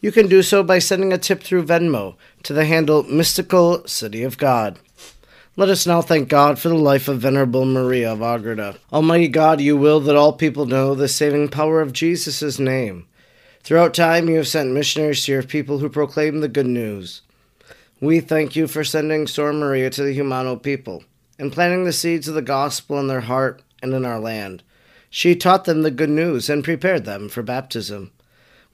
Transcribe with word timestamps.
you 0.00 0.12
can 0.12 0.28
do 0.28 0.42
so 0.42 0.62
by 0.62 0.78
sending 0.78 1.12
a 1.12 1.18
tip 1.18 1.42
through 1.42 1.64
Venmo 1.64 2.16
to 2.42 2.52
the 2.52 2.64
handle 2.64 3.02
Mystical 3.04 3.86
City 3.86 4.22
of 4.22 4.38
God. 4.38 4.78
Let 5.56 5.70
us 5.70 5.86
now 5.86 6.02
thank 6.02 6.28
God 6.28 6.58
for 6.58 6.68
the 6.68 6.74
life 6.74 7.08
of 7.08 7.20
Venerable 7.20 7.64
Maria 7.64 8.12
of 8.12 8.20
Agreda. 8.20 8.76
Almighty 8.92 9.28
God, 9.28 9.60
you 9.60 9.76
will 9.76 10.00
that 10.00 10.14
all 10.14 10.34
people 10.34 10.66
know 10.66 10.94
the 10.94 11.08
saving 11.08 11.48
power 11.48 11.80
of 11.80 11.94
Jesus' 11.94 12.58
name. 12.58 13.06
Throughout 13.62 13.94
time, 13.94 14.28
you 14.28 14.36
have 14.36 14.48
sent 14.48 14.72
missionaries 14.72 15.24
to 15.24 15.32
your 15.32 15.42
people 15.42 15.78
who 15.78 15.88
proclaim 15.88 16.40
the 16.40 16.48
good 16.48 16.66
news. 16.66 17.22
We 18.00 18.20
thank 18.20 18.54
you 18.54 18.66
for 18.66 18.84
sending 18.84 19.26
Sor 19.26 19.54
Maria 19.54 19.88
to 19.90 20.02
the 20.02 20.16
Jumano 20.16 20.62
people 20.62 21.04
and 21.38 21.50
planting 21.50 21.84
the 21.84 21.92
seeds 21.92 22.28
of 22.28 22.34
the 22.34 22.42
gospel 22.42 23.00
in 23.00 23.06
their 23.06 23.22
heart 23.22 23.62
and 23.82 23.94
in 23.94 24.04
our 24.04 24.20
land. 24.20 24.62
She 25.08 25.34
taught 25.34 25.64
them 25.64 25.80
the 25.80 25.90
good 25.90 26.10
news 26.10 26.50
and 26.50 26.62
prepared 26.62 27.06
them 27.06 27.30
for 27.30 27.42
baptism. 27.42 28.12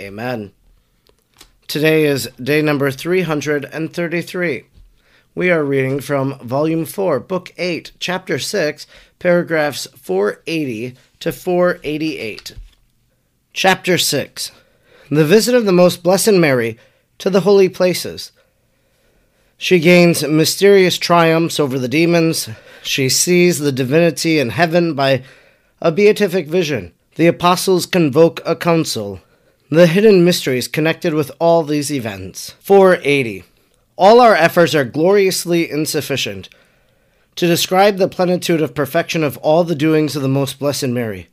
Amen. 0.00 0.52
Today 1.68 2.06
is 2.06 2.30
day 2.42 2.62
number 2.62 2.90
333. 2.90 4.64
We 5.34 5.50
are 5.50 5.62
reading 5.62 6.00
from 6.00 6.38
Volume 6.38 6.86
4, 6.86 7.20
Book 7.20 7.52
8, 7.58 7.92
Chapter 7.98 8.38
6, 8.38 8.86
paragraphs 9.18 9.86
480 9.94 10.96
to 11.20 11.32
488. 11.32 12.54
Chapter 13.52 13.98
6 13.98 14.52
The 15.10 15.24
Visit 15.26 15.54
of 15.54 15.66
the 15.66 15.72
Most 15.72 16.02
Blessed 16.02 16.32
Mary 16.32 16.78
to 17.18 17.28
the 17.28 17.42
Holy 17.42 17.68
Places. 17.68 18.32
She 19.58 19.80
gains 19.80 20.26
mysterious 20.26 20.96
triumphs 20.96 21.60
over 21.60 21.78
the 21.78 21.88
demons. 21.88 22.48
She 22.82 23.10
sees 23.10 23.58
the 23.58 23.70
divinity 23.70 24.38
in 24.38 24.48
heaven 24.48 24.94
by 24.94 25.24
a 25.82 25.92
beatific 25.92 26.48
vision. 26.48 26.94
The 27.16 27.26
apostles 27.26 27.84
convoke 27.84 28.40
a 28.46 28.56
council 28.56 29.20
the 29.72 29.86
hidden 29.86 30.24
mysteries 30.24 30.66
connected 30.66 31.14
with 31.14 31.30
all 31.38 31.62
these 31.62 31.92
events. 31.92 32.56
480. 32.58 33.44
All 33.96 34.20
our 34.20 34.34
efforts 34.34 34.74
are 34.74 34.84
gloriously 34.84 35.70
insufficient 35.70 36.48
to 37.36 37.46
describe 37.46 37.96
the 37.96 38.08
plenitude 38.08 38.60
of 38.60 38.74
perfection 38.74 39.22
of 39.22 39.36
all 39.38 39.62
the 39.62 39.76
doings 39.76 40.16
of 40.16 40.22
the 40.22 40.28
Most 40.28 40.58
Blessed 40.58 40.88
Mary. 40.88 41.28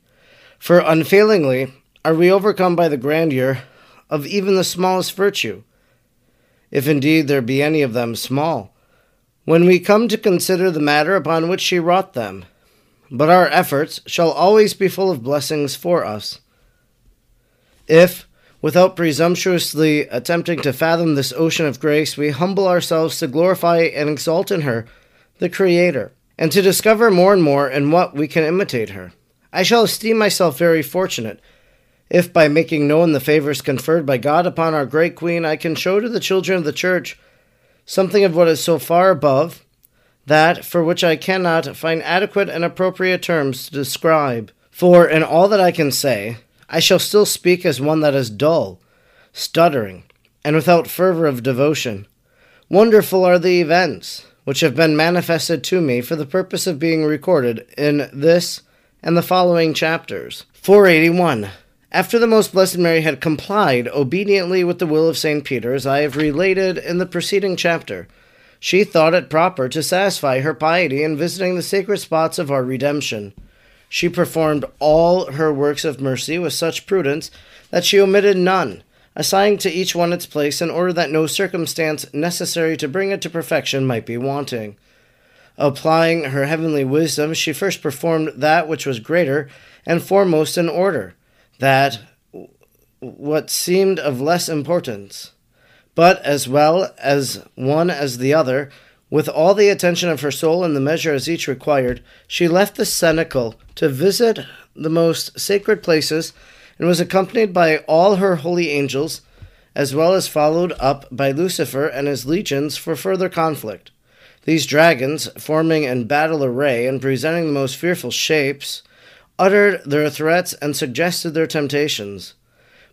For 0.56 0.78
unfailingly 0.78 1.72
are 2.04 2.14
we 2.14 2.30
overcome 2.30 2.76
by 2.76 2.86
the 2.88 2.96
grandeur 2.96 3.62
of 4.08 4.24
even 4.24 4.54
the 4.54 4.62
smallest 4.62 5.16
virtue, 5.16 5.64
if 6.70 6.86
indeed 6.86 7.26
there 7.26 7.42
be 7.42 7.60
any 7.60 7.82
of 7.82 7.92
them 7.92 8.14
small, 8.14 8.72
when 9.46 9.64
we 9.64 9.80
come 9.80 10.06
to 10.06 10.16
consider 10.16 10.70
the 10.70 10.78
matter 10.78 11.16
upon 11.16 11.48
which 11.48 11.60
she 11.60 11.80
wrought 11.80 12.12
them. 12.12 12.44
But 13.10 13.30
our 13.30 13.48
efforts 13.48 14.00
shall 14.06 14.30
always 14.30 14.74
be 14.74 14.86
full 14.86 15.10
of 15.10 15.24
blessings 15.24 15.74
for 15.74 16.04
us. 16.04 16.40
If, 17.88 18.27
Without 18.60 18.96
presumptuously 18.96 20.00
attempting 20.08 20.60
to 20.60 20.72
fathom 20.72 21.14
this 21.14 21.32
ocean 21.34 21.66
of 21.66 21.78
grace, 21.78 22.16
we 22.16 22.30
humble 22.30 22.66
ourselves 22.66 23.18
to 23.18 23.26
glorify 23.28 23.78
and 23.78 24.08
exalt 24.08 24.50
in 24.50 24.62
her, 24.62 24.86
the 25.38 25.48
Creator, 25.48 26.12
and 26.36 26.50
to 26.50 26.60
discover 26.60 27.10
more 27.10 27.32
and 27.32 27.42
more 27.42 27.68
in 27.68 27.90
what 27.90 28.14
we 28.14 28.26
can 28.26 28.44
imitate 28.44 28.90
her. 28.90 29.12
I 29.52 29.62
shall 29.62 29.84
esteem 29.84 30.18
myself 30.18 30.58
very 30.58 30.82
fortunate 30.82 31.40
if, 32.10 32.32
by 32.32 32.48
making 32.48 32.88
known 32.88 33.12
the 33.12 33.20
favors 33.20 33.60
conferred 33.60 34.06
by 34.06 34.16
God 34.16 34.46
upon 34.46 34.74
our 34.74 34.86
great 34.86 35.14
Queen, 35.14 35.44
I 35.44 35.56
can 35.56 35.74
show 35.74 36.00
to 36.00 36.08
the 36.08 36.20
children 36.20 36.58
of 36.58 36.64
the 36.64 36.72
Church 36.72 37.18
something 37.84 38.24
of 38.24 38.34
what 38.34 38.48
is 38.48 38.62
so 38.62 38.78
far 38.78 39.10
above 39.10 39.64
that 40.26 40.64
for 40.64 40.84
which 40.84 41.02
I 41.02 41.16
cannot 41.16 41.76
find 41.76 42.02
adequate 42.02 42.48
and 42.50 42.64
appropriate 42.64 43.22
terms 43.22 43.66
to 43.66 43.72
describe. 43.72 44.52
For 44.70 45.08
in 45.08 45.22
all 45.22 45.48
that 45.48 45.60
I 45.60 45.72
can 45.72 45.90
say, 45.90 46.36
I 46.68 46.80
shall 46.80 46.98
still 46.98 47.26
speak 47.26 47.64
as 47.64 47.80
one 47.80 48.00
that 48.00 48.14
is 48.14 48.30
dull, 48.30 48.80
stuttering, 49.32 50.04
and 50.44 50.54
without 50.54 50.86
fervor 50.86 51.26
of 51.26 51.42
devotion. 51.42 52.06
Wonderful 52.68 53.24
are 53.24 53.38
the 53.38 53.60
events 53.60 54.26
which 54.44 54.60
have 54.60 54.74
been 54.74 54.96
manifested 54.96 55.62
to 55.64 55.80
me 55.80 56.00
for 56.00 56.16
the 56.16 56.26
purpose 56.26 56.66
of 56.66 56.78
being 56.78 57.04
recorded 57.04 57.66
in 57.76 58.10
this 58.12 58.62
and 59.02 59.16
the 59.16 59.22
following 59.22 59.74
chapters. 59.74 60.44
481. 60.52 61.50
After 61.90 62.18
the 62.18 62.26
Most 62.26 62.52
Blessed 62.52 62.76
Mary 62.76 63.00
had 63.00 63.20
complied 63.20 63.88
obediently 63.88 64.62
with 64.62 64.78
the 64.78 64.86
will 64.86 65.08
of 65.08 65.16
St. 65.16 65.44
Peter, 65.44 65.72
as 65.72 65.86
I 65.86 66.00
have 66.00 66.16
related 66.16 66.76
in 66.76 66.98
the 66.98 67.06
preceding 67.06 67.56
chapter, 67.56 68.08
she 68.60 68.84
thought 68.84 69.14
it 69.14 69.30
proper 69.30 69.68
to 69.68 69.82
satisfy 69.82 70.40
her 70.40 70.52
piety 70.52 71.02
in 71.02 71.16
visiting 71.16 71.54
the 71.54 71.62
sacred 71.62 71.98
spots 71.98 72.38
of 72.38 72.50
our 72.50 72.64
redemption. 72.64 73.32
She 73.88 74.08
performed 74.08 74.64
all 74.78 75.32
her 75.32 75.52
works 75.52 75.84
of 75.84 76.00
mercy 76.00 76.38
with 76.38 76.52
such 76.52 76.86
prudence 76.86 77.30
that 77.70 77.84
she 77.84 78.00
omitted 78.00 78.36
none, 78.36 78.82
assigning 79.16 79.58
to 79.58 79.70
each 79.70 79.94
one 79.94 80.12
its 80.12 80.26
place 80.26 80.60
in 80.60 80.70
order 80.70 80.92
that 80.92 81.10
no 81.10 81.26
circumstance 81.26 82.12
necessary 82.12 82.76
to 82.76 82.88
bring 82.88 83.10
it 83.10 83.22
to 83.22 83.30
perfection 83.30 83.86
might 83.86 84.06
be 84.06 84.18
wanting. 84.18 84.76
Applying 85.56 86.24
her 86.24 86.46
heavenly 86.46 86.84
wisdom, 86.84 87.34
she 87.34 87.52
first 87.52 87.82
performed 87.82 88.32
that 88.36 88.68
which 88.68 88.86
was 88.86 89.00
greater 89.00 89.48
and 89.84 90.02
foremost 90.02 90.56
in 90.56 90.68
order, 90.68 91.14
that 91.58 91.98
what 93.00 93.50
seemed 93.50 93.98
of 93.98 94.20
less 94.20 94.48
importance. 94.48 95.32
But 95.94 96.22
as 96.22 96.48
well 96.48 96.94
as 96.98 97.44
one 97.56 97.90
as 97.90 98.18
the 98.18 98.34
other, 98.34 98.70
with 99.10 99.28
all 99.28 99.54
the 99.54 99.68
attention 99.68 100.08
of 100.08 100.20
her 100.20 100.30
soul 100.30 100.64
and 100.64 100.76
the 100.76 100.80
measure 100.80 101.14
as 101.14 101.28
each 101.28 101.48
required, 101.48 102.02
she 102.26 102.46
left 102.46 102.76
the 102.76 102.84
cenacle 102.84 103.54
to 103.74 103.88
visit 103.88 104.40
the 104.76 104.90
most 104.90 105.38
sacred 105.38 105.82
places 105.82 106.32
and 106.78 106.86
was 106.86 107.00
accompanied 107.00 107.52
by 107.52 107.78
all 107.78 108.16
her 108.16 108.36
holy 108.36 108.70
angels, 108.70 109.22
as 109.74 109.94
well 109.94 110.14
as 110.14 110.28
followed 110.28 110.72
up 110.78 111.06
by 111.10 111.30
Lucifer 111.30 111.86
and 111.86 112.06
his 112.06 112.26
legions 112.26 112.76
for 112.76 112.94
further 112.96 113.28
conflict. 113.28 113.90
These 114.44 114.66
dragons, 114.66 115.28
forming 115.38 115.84
in 115.84 116.06
battle 116.06 116.44
array 116.44 116.86
and 116.86 117.00
presenting 117.00 117.46
the 117.46 117.52
most 117.52 117.76
fearful 117.76 118.10
shapes, 118.10 118.82
uttered 119.38 119.82
their 119.84 120.08
threats 120.10 120.52
and 120.54 120.76
suggested 120.76 121.30
their 121.30 121.46
temptations. 121.46 122.34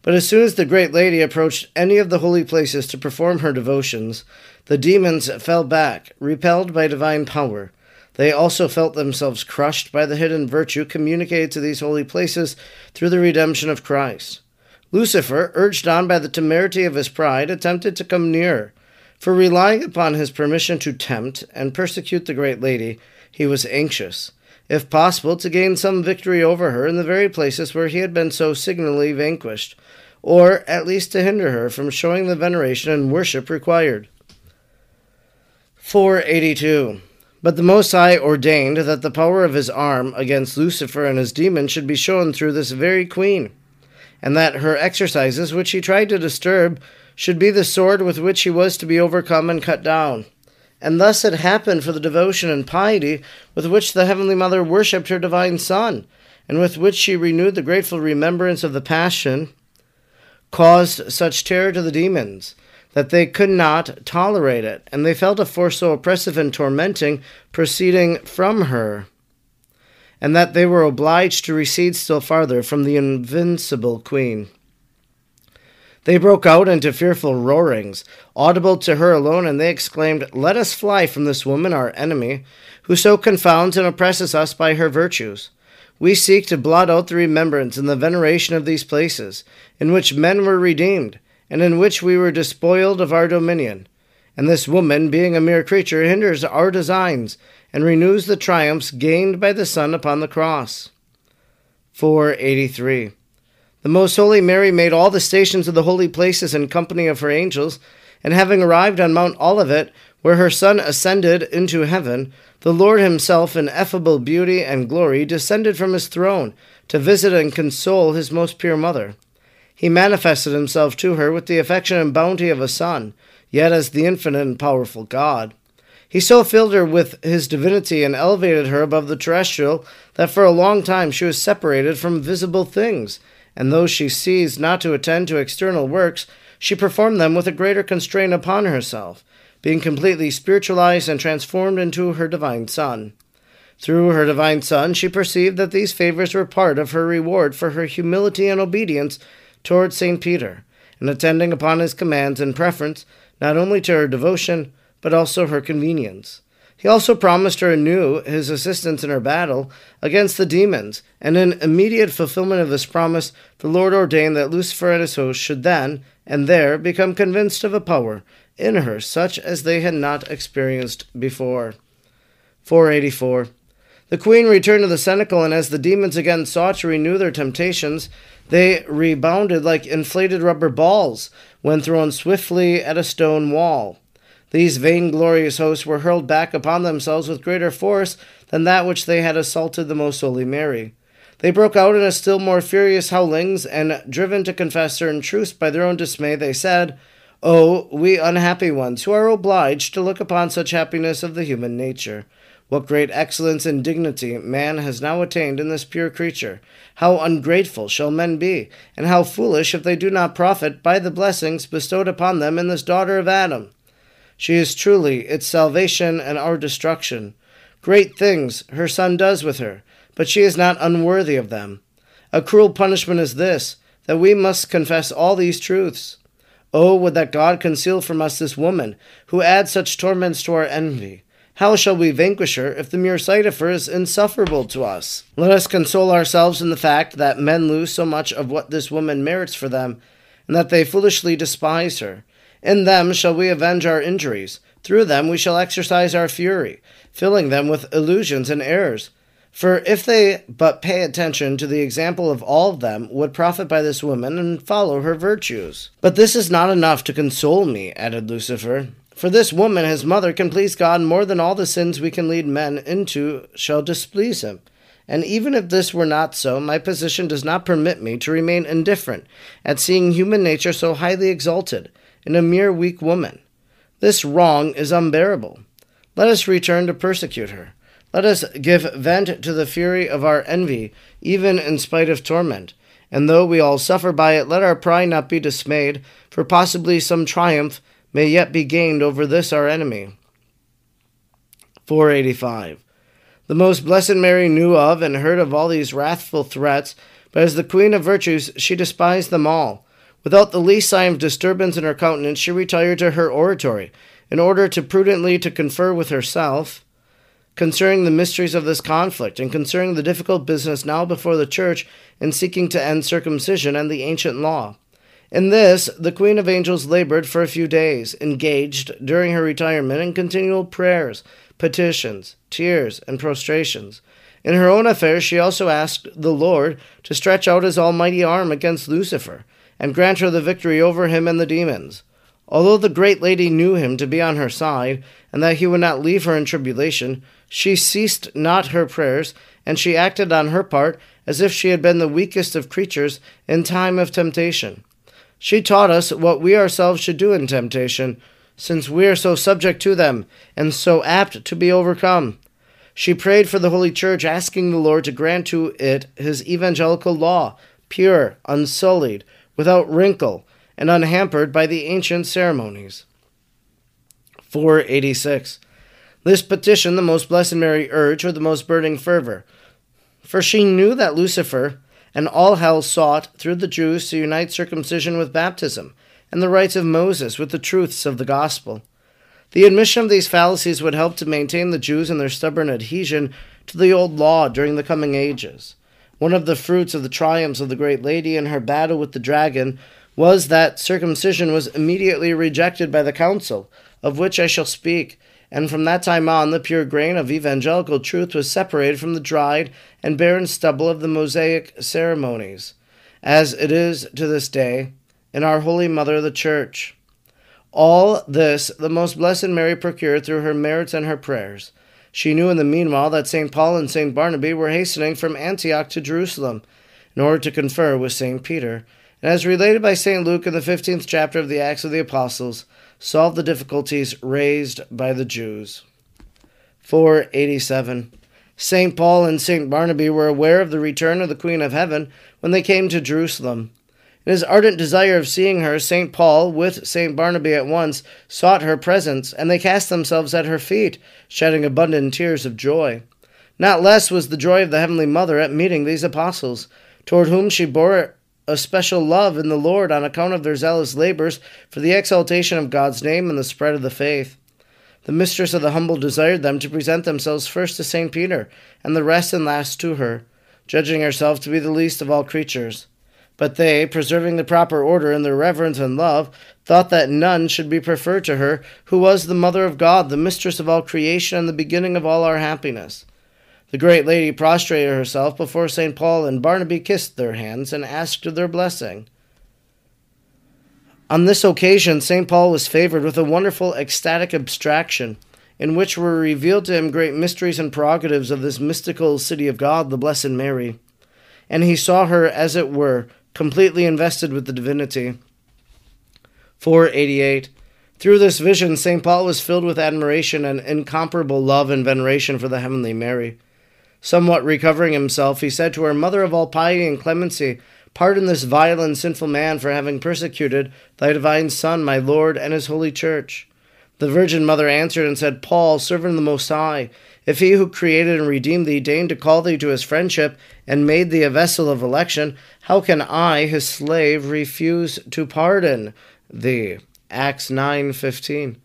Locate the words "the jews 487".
425.12-428.14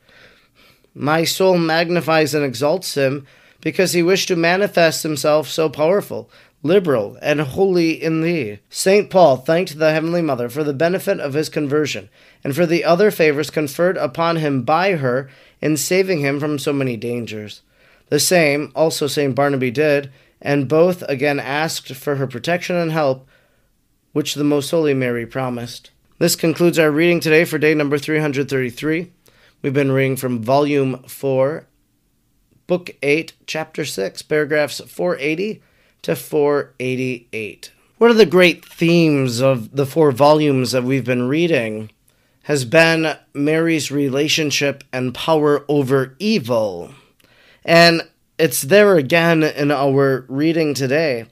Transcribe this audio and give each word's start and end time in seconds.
My 0.94 1.24
soul 1.24 1.56
magnifies 1.56 2.34
and 2.34 2.44
exalts 2.44 2.94
him 2.94 3.26
because 3.60 3.92
he 3.92 4.02
wished 4.02 4.28
to 4.28 4.36
manifest 4.36 5.02
himself 5.02 5.48
so 5.48 5.68
powerful, 5.68 6.30
liberal, 6.62 7.16
and 7.22 7.40
holy 7.40 7.90
in 7.90 8.22
thee. 8.22 8.58
St. 8.68 9.08
Paul 9.10 9.36
thanked 9.36 9.78
the 9.78 9.92
Heavenly 9.92 10.22
Mother 10.22 10.48
for 10.48 10.64
the 10.64 10.72
benefit 10.72 11.20
of 11.20 11.34
his 11.34 11.48
conversion, 11.48 12.08
and 12.42 12.54
for 12.54 12.66
the 12.66 12.84
other 12.84 13.10
favors 13.10 13.50
conferred 13.50 13.96
upon 13.96 14.36
him 14.36 14.62
by 14.62 14.96
her 14.96 15.30
in 15.60 15.76
saving 15.76 16.20
him 16.20 16.40
from 16.40 16.58
so 16.58 16.72
many 16.72 16.96
dangers. 16.96 17.62
The 18.10 18.20
same 18.20 18.72
also 18.74 19.06
St. 19.06 19.34
Barnaby 19.34 19.70
did, 19.70 20.12
and 20.42 20.68
both 20.68 21.02
again 21.08 21.40
asked 21.40 21.94
for 21.94 22.16
her 22.16 22.26
protection 22.26 22.76
and 22.76 22.92
help, 22.92 23.26
which 24.12 24.34
the 24.34 24.44
Most 24.44 24.70
Holy 24.70 24.94
Mary 24.94 25.24
promised. 25.24 25.90
This 26.18 26.36
concludes 26.36 26.78
our 26.78 26.90
reading 26.90 27.20
today 27.20 27.44
for 27.44 27.56
day 27.56 27.72
number 27.72 27.98
333. 27.98 29.12
We've 29.62 29.72
been 29.72 29.92
reading 29.92 30.16
from 30.16 30.42
Volume 30.42 31.02
4, 31.04 31.66
Book 32.66 32.90
8, 33.02 33.32
Chapter 33.46 33.84
6, 33.84 34.22
paragraphs 34.22 34.80
480 34.80 35.62
to 36.02 36.16
488. 36.16 37.72
One 37.98 38.10
of 38.10 38.16
the 38.16 38.26
great 38.26 38.64
themes 38.64 39.40
of 39.40 39.76
the 39.76 39.86
four 39.86 40.10
volumes 40.10 40.72
that 40.72 40.84
we've 40.84 41.04
been 41.04 41.28
reading 41.28 41.90
has 42.44 42.64
been 42.64 43.16
Mary's 43.34 43.90
relationship 43.90 44.82
and 44.92 45.14
power 45.14 45.64
over 45.68 46.16
evil. 46.18 46.94
And 47.64 48.08
it's 48.38 48.62
there 48.62 48.96
again 48.96 49.42
in 49.42 49.70
our 49.70 50.24
reading 50.28 50.74
today. 50.74 51.26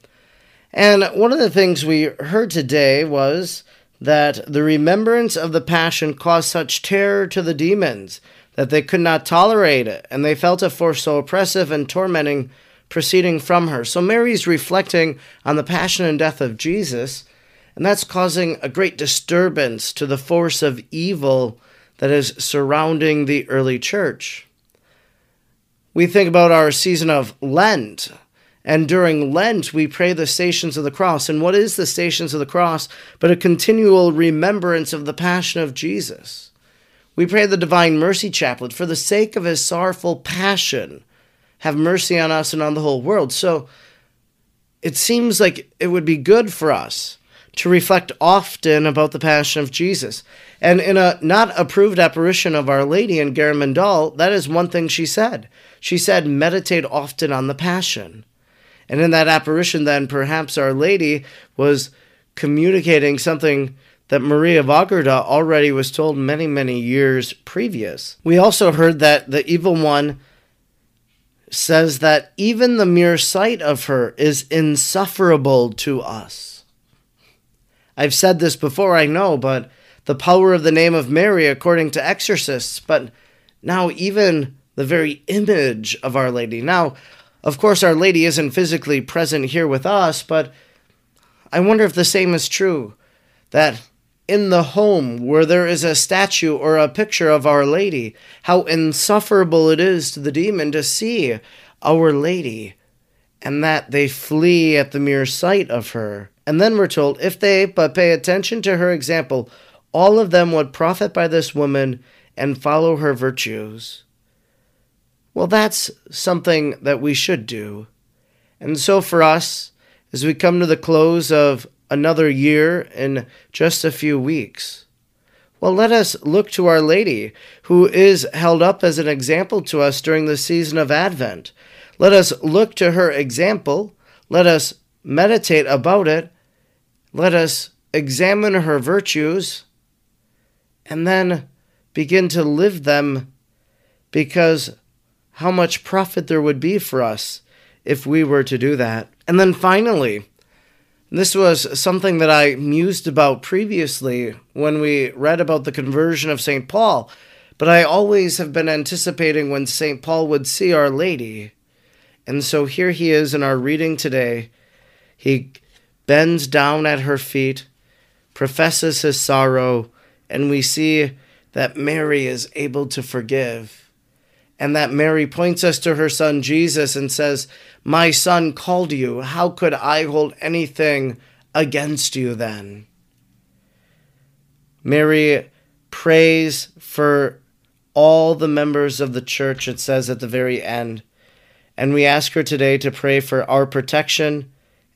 And 0.72 1.04
one 1.14 1.32
of 1.32 1.38
the 1.38 1.50
things 1.50 1.84
we 1.84 2.04
heard 2.04 2.50
today 2.50 3.04
was 3.04 3.64
that 4.00 4.44
the 4.46 4.62
remembrance 4.62 5.36
of 5.36 5.52
the 5.52 5.60
Passion 5.60 6.14
caused 6.14 6.48
such 6.48 6.82
terror 6.82 7.26
to 7.26 7.42
the 7.42 7.54
demons 7.54 8.20
that 8.54 8.70
they 8.70 8.82
could 8.82 9.00
not 9.00 9.24
tolerate 9.24 9.86
it, 9.86 10.06
and 10.10 10.24
they 10.24 10.34
felt 10.34 10.62
a 10.62 10.70
force 10.70 11.02
so 11.02 11.18
oppressive 11.18 11.70
and 11.70 11.88
tormenting 11.88 12.50
proceeding 12.88 13.38
from 13.38 13.68
her. 13.68 13.84
So 13.84 14.00
Mary's 14.00 14.46
reflecting 14.46 15.18
on 15.44 15.56
the 15.56 15.62
passion 15.62 16.06
and 16.06 16.18
death 16.18 16.40
of 16.40 16.56
Jesus, 16.56 17.24
and 17.76 17.86
that's 17.86 18.02
causing 18.02 18.56
a 18.60 18.68
great 18.68 18.98
disturbance 18.98 19.92
to 19.92 20.06
the 20.06 20.18
force 20.18 20.62
of 20.62 20.82
evil 20.90 21.60
that 21.98 22.10
is 22.10 22.34
surrounding 22.38 23.26
the 23.26 23.48
early 23.48 23.78
church. 23.78 24.47
We 25.98 26.06
think 26.06 26.28
about 26.28 26.52
our 26.52 26.70
season 26.70 27.10
of 27.10 27.34
Lent. 27.40 28.12
And 28.64 28.88
during 28.88 29.32
Lent, 29.32 29.74
we 29.74 29.88
pray 29.88 30.12
the 30.12 30.28
stations 30.28 30.76
of 30.76 30.84
the 30.84 30.92
cross. 30.92 31.28
And 31.28 31.42
what 31.42 31.56
is 31.56 31.74
the 31.74 31.86
stations 31.86 32.32
of 32.32 32.38
the 32.38 32.46
cross 32.46 32.88
but 33.18 33.32
a 33.32 33.36
continual 33.36 34.12
remembrance 34.12 34.92
of 34.92 35.06
the 35.06 35.12
passion 35.12 35.60
of 35.60 35.74
Jesus? 35.74 36.52
We 37.16 37.26
pray 37.26 37.46
the 37.46 37.56
Divine 37.56 37.98
Mercy 37.98 38.30
Chaplet 38.30 38.72
for 38.72 38.86
the 38.86 38.94
sake 38.94 39.34
of 39.34 39.42
his 39.42 39.64
sorrowful 39.64 40.14
passion. 40.14 41.02
Have 41.58 41.74
mercy 41.74 42.16
on 42.16 42.30
us 42.30 42.52
and 42.52 42.62
on 42.62 42.74
the 42.74 42.80
whole 42.80 43.02
world. 43.02 43.32
So 43.32 43.68
it 44.82 44.96
seems 44.96 45.40
like 45.40 45.68
it 45.80 45.88
would 45.88 46.04
be 46.04 46.16
good 46.16 46.52
for 46.52 46.70
us 46.70 47.17
to 47.58 47.68
reflect 47.68 48.12
often 48.20 48.86
about 48.86 49.10
the 49.10 49.18
passion 49.18 49.60
of 49.60 49.72
Jesus. 49.72 50.22
And 50.60 50.80
in 50.80 50.96
a 50.96 51.18
not 51.20 51.52
approved 51.58 51.98
apparition 51.98 52.54
of 52.54 52.68
Our 52.68 52.84
Lady 52.84 53.18
in 53.18 53.34
Garabandal, 53.34 54.16
that 54.16 54.30
is 54.32 54.48
one 54.48 54.68
thing 54.68 54.86
she 54.86 55.04
said. 55.04 55.48
She 55.80 55.98
said, 55.98 56.28
meditate 56.28 56.84
often 56.84 57.32
on 57.32 57.48
the 57.48 57.56
passion. 57.56 58.24
And 58.88 59.00
in 59.00 59.10
that 59.10 59.26
apparition, 59.26 59.82
then, 59.82 60.06
perhaps 60.06 60.56
Our 60.56 60.72
Lady 60.72 61.24
was 61.56 61.90
communicating 62.36 63.18
something 63.18 63.76
that 64.06 64.22
Maria 64.22 64.62
Agreda 64.62 65.24
already 65.24 65.72
was 65.72 65.90
told 65.90 66.16
many, 66.16 66.46
many 66.46 66.78
years 66.78 67.32
previous. 67.32 68.18
We 68.22 68.38
also 68.38 68.70
heard 68.70 69.00
that 69.00 69.32
the 69.32 69.44
evil 69.46 69.74
one 69.74 70.20
says 71.50 71.98
that 71.98 72.32
even 72.36 72.76
the 72.76 72.86
mere 72.86 73.18
sight 73.18 73.60
of 73.60 73.86
her 73.86 74.14
is 74.16 74.46
insufferable 74.48 75.72
to 75.72 76.00
us. 76.00 76.57
I've 77.98 78.14
said 78.14 78.38
this 78.38 78.54
before, 78.54 78.96
I 78.96 79.06
know, 79.06 79.36
but 79.36 79.68
the 80.04 80.14
power 80.14 80.54
of 80.54 80.62
the 80.62 80.70
name 80.70 80.94
of 80.94 81.10
Mary 81.10 81.48
according 81.48 81.90
to 81.90 82.06
exorcists, 82.06 82.78
but 82.78 83.10
now 83.60 83.90
even 83.90 84.56
the 84.76 84.84
very 84.84 85.24
image 85.26 85.96
of 86.00 86.14
Our 86.14 86.30
Lady. 86.30 86.62
Now, 86.62 86.94
of 87.42 87.58
course, 87.58 87.82
Our 87.82 87.96
Lady 87.96 88.24
isn't 88.24 88.52
physically 88.52 89.00
present 89.00 89.46
here 89.46 89.66
with 89.66 89.84
us, 89.84 90.22
but 90.22 90.54
I 91.52 91.58
wonder 91.58 91.82
if 91.82 91.92
the 91.92 92.04
same 92.04 92.34
is 92.34 92.48
true 92.48 92.94
that 93.50 93.82
in 94.28 94.50
the 94.50 94.62
home 94.62 95.26
where 95.26 95.44
there 95.44 95.66
is 95.66 95.82
a 95.82 95.96
statue 95.96 96.56
or 96.56 96.76
a 96.76 96.88
picture 96.88 97.30
of 97.30 97.48
Our 97.48 97.66
Lady, 97.66 98.14
how 98.44 98.62
insufferable 98.62 99.70
it 99.70 99.80
is 99.80 100.12
to 100.12 100.20
the 100.20 100.30
demon 100.30 100.70
to 100.70 100.84
see 100.84 101.40
Our 101.82 102.12
Lady, 102.12 102.76
and 103.42 103.64
that 103.64 103.90
they 103.90 104.06
flee 104.06 104.76
at 104.76 104.92
the 104.92 105.00
mere 105.00 105.26
sight 105.26 105.68
of 105.68 105.90
her. 105.90 106.30
And 106.48 106.62
then 106.62 106.78
we're 106.78 106.88
told, 106.88 107.20
if 107.20 107.38
they 107.38 107.66
but 107.66 107.94
pay 107.94 108.10
attention 108.10 108.62
to 108.62 108.78
her 108.78 108.90
example, 108.90 109.50
all 109.92 110.18
of 110.18 110.30
them 110.30 110.50
would 110.52 110.72
profit 110.72 111.12
by 111.12 111.28
this 111.28 111.54
woman 111.54 112.02
and 112.38 112.56
follow 112.56 112.96
her 112.96 113.12
virtues. 113.12 114.04
Well, 115.34 115.46
that's 115.46 115.90
something 116.10 116.70
that 116.80 117.02
we 117.02 117.12
should 117.12 117.44
do. 117.44 117.86
And 118.58 118.78
so 118.78 119.02
for 119.02 119.22
us, 119.22 119.72
as 120.10 120.24
we 120.24 120.32
come 120.32 120.58
to 120.58 120.64
the 120.64 120.78
close 120.78 121.30
of 121.30 121.66
another 121.90 122.30
year 122.30 122.88
in 122.94 123.26
just 123.52 123.84
a 123.84 123.92
few 123.92 124.18
weeks. 124.18 124.86
Well, 125.60 125.74
let 125.74 125.92
us 125.92 126.16
look 126.22 126.50
to 126.52 126.64
Our 126.64 126.80
Lady, 126.80 127.34
who 127.64 127.88
is 127.88 128.26
held 128.32 128.62
up 128.62 128.82
as 128.82 128.98
an 128.98 129.06
example 129.06 129.60
to 129.64 129.82
us 129.82 130.00
during 130.00 130.24
the 130.24 130.38
season 130.38 130.78
of 130.78 130.90
Advent. 130.90 131.52
Let 131.98 132.14
us 132.14 132.32
look 132.42 132.74
to 132.76 132.92
her 132.92 133.10
example. 133.10 133.94
Let 134.30 134.46
us 134.46 134.72
meditate 135.04 135.66
about 135.66 136.08
it. 136.08 136.32
Let 137.18 137.34
us 137.34 137.70
examine 137.92 138.54
her 138.54 138.78
virtues 138.78 139.64
and 140.86 141.04
then 141.04 141.48
begin 141.92 142.28
to 142.28 142.44
live 142.44 142.84
them 142.84 143.32
because 144.12 144.76
how 145.32 145.50
much 145.50 145.82
profit 145.82 146.28
there 146.28 146.40
would 146.40 146.60
be 146.60 146.78
for 146.78 147.02
us 147.02 147.42
if 147.84 148.06
we 148.06 148.22
were 148.22 148.44
to 148.44 148.56
do 148.56 148.76
that. 148.76 149.08
And 149.26 149.40
then 149.40 149.52
finally, 149.52 150.28
this 151.10 151.34
was 151.34 151.76
something 151.76 152.18
that 152.18 152.30
I 152.30 152.54
mused 152.54 153.08
about 153.08 153.42
previously 153.42 154.36
when 154.52 154.80
we 154.80 155.10
read 155.10 155.40
about 155.40 155.64
the 155.64 155.72
conversion 155.72 156.30
of 156.30 156.40
St. 156.40 156.68
Paul, 156.68 157.10
but 157.58 157.68
I 157.68 157.82
always 157.82 158.38
have 158.38 158.52
been 158.52 158.68
anticipating 158.68 159.50
when 159.50 159.66
St. 159.66 160.02
Paul 160.02 160.28
would 160.28 160.46
see 160.46 160.72
Our 160.72 160.88
Lady. 160.88 161.50
And 162.28 162.44
so 162.44 162.66
here 162.66 162.92
he 162.92 163.10
is 163.10 163.34
in 163.34 163.42
our 163.42 163.58
reading 163.58 163.96
today. 163.96 164.50
He 165.16 165.50
bends 166.08 166.48
down 166.48 166.86
at 166.86 167.00
her 167.00 167.18
feet, 167.18 167.68
professes 168.34 169.02
his 169.02 169.20
sorrow, 169.20 169.92
and 170.28 170.50
we 170.50 170.62
see 170.62 171.12
that 171.52 171.76
Mary 171.76 172.26
is 172.26 172.50
able 172.56 172.86
to 172.86 173.02
forgive 173.02 173.88
and 174.58 174.74
that 174.74 174.90
Mary 174.90 175.26
points 175.26 175.62
us 175.62 175.78
to 175.78 175.94
her 175.94 176.08
son 176.08 176.42
Jesus 176.42 176.96
and 176.96 177.12
says, 177.12 177.46
My 177.84 178.10
son 178.10 178.52
called 178.52 178.92
you. 178.92 179.20
How 179.20 179.50
could 179.50 179.74
I 179.74 180.04
hold 180.04 180.34
anything 180.40 181.18
against 181.54 182.16
you 182.16 182.34
then? 182.34 182.86
Mary 184.82 185.50
prays 185.90 186.68
for 186.78 187.40
all 187.94 188.34
the 188.34 188.48
members 188.48 189.00
of 189.00 189.12
the 189.12 189.20
church, 189.20 189.68
it 189.68 189.78
says 189.78 190.10
at 190.10 190.20
the 190.20 190.26
very 190.26 190.62
end. 190.62 191.02
And 191.76 191.94
we 191.94 192.04
ask 192.04 192.32
her 192.32 192.42
today 192.42 192.78
to 192.78 192.90
pray 192.90 193.20
for 193.20 193.48
our 193.48 193.66
protection 193.66 194.50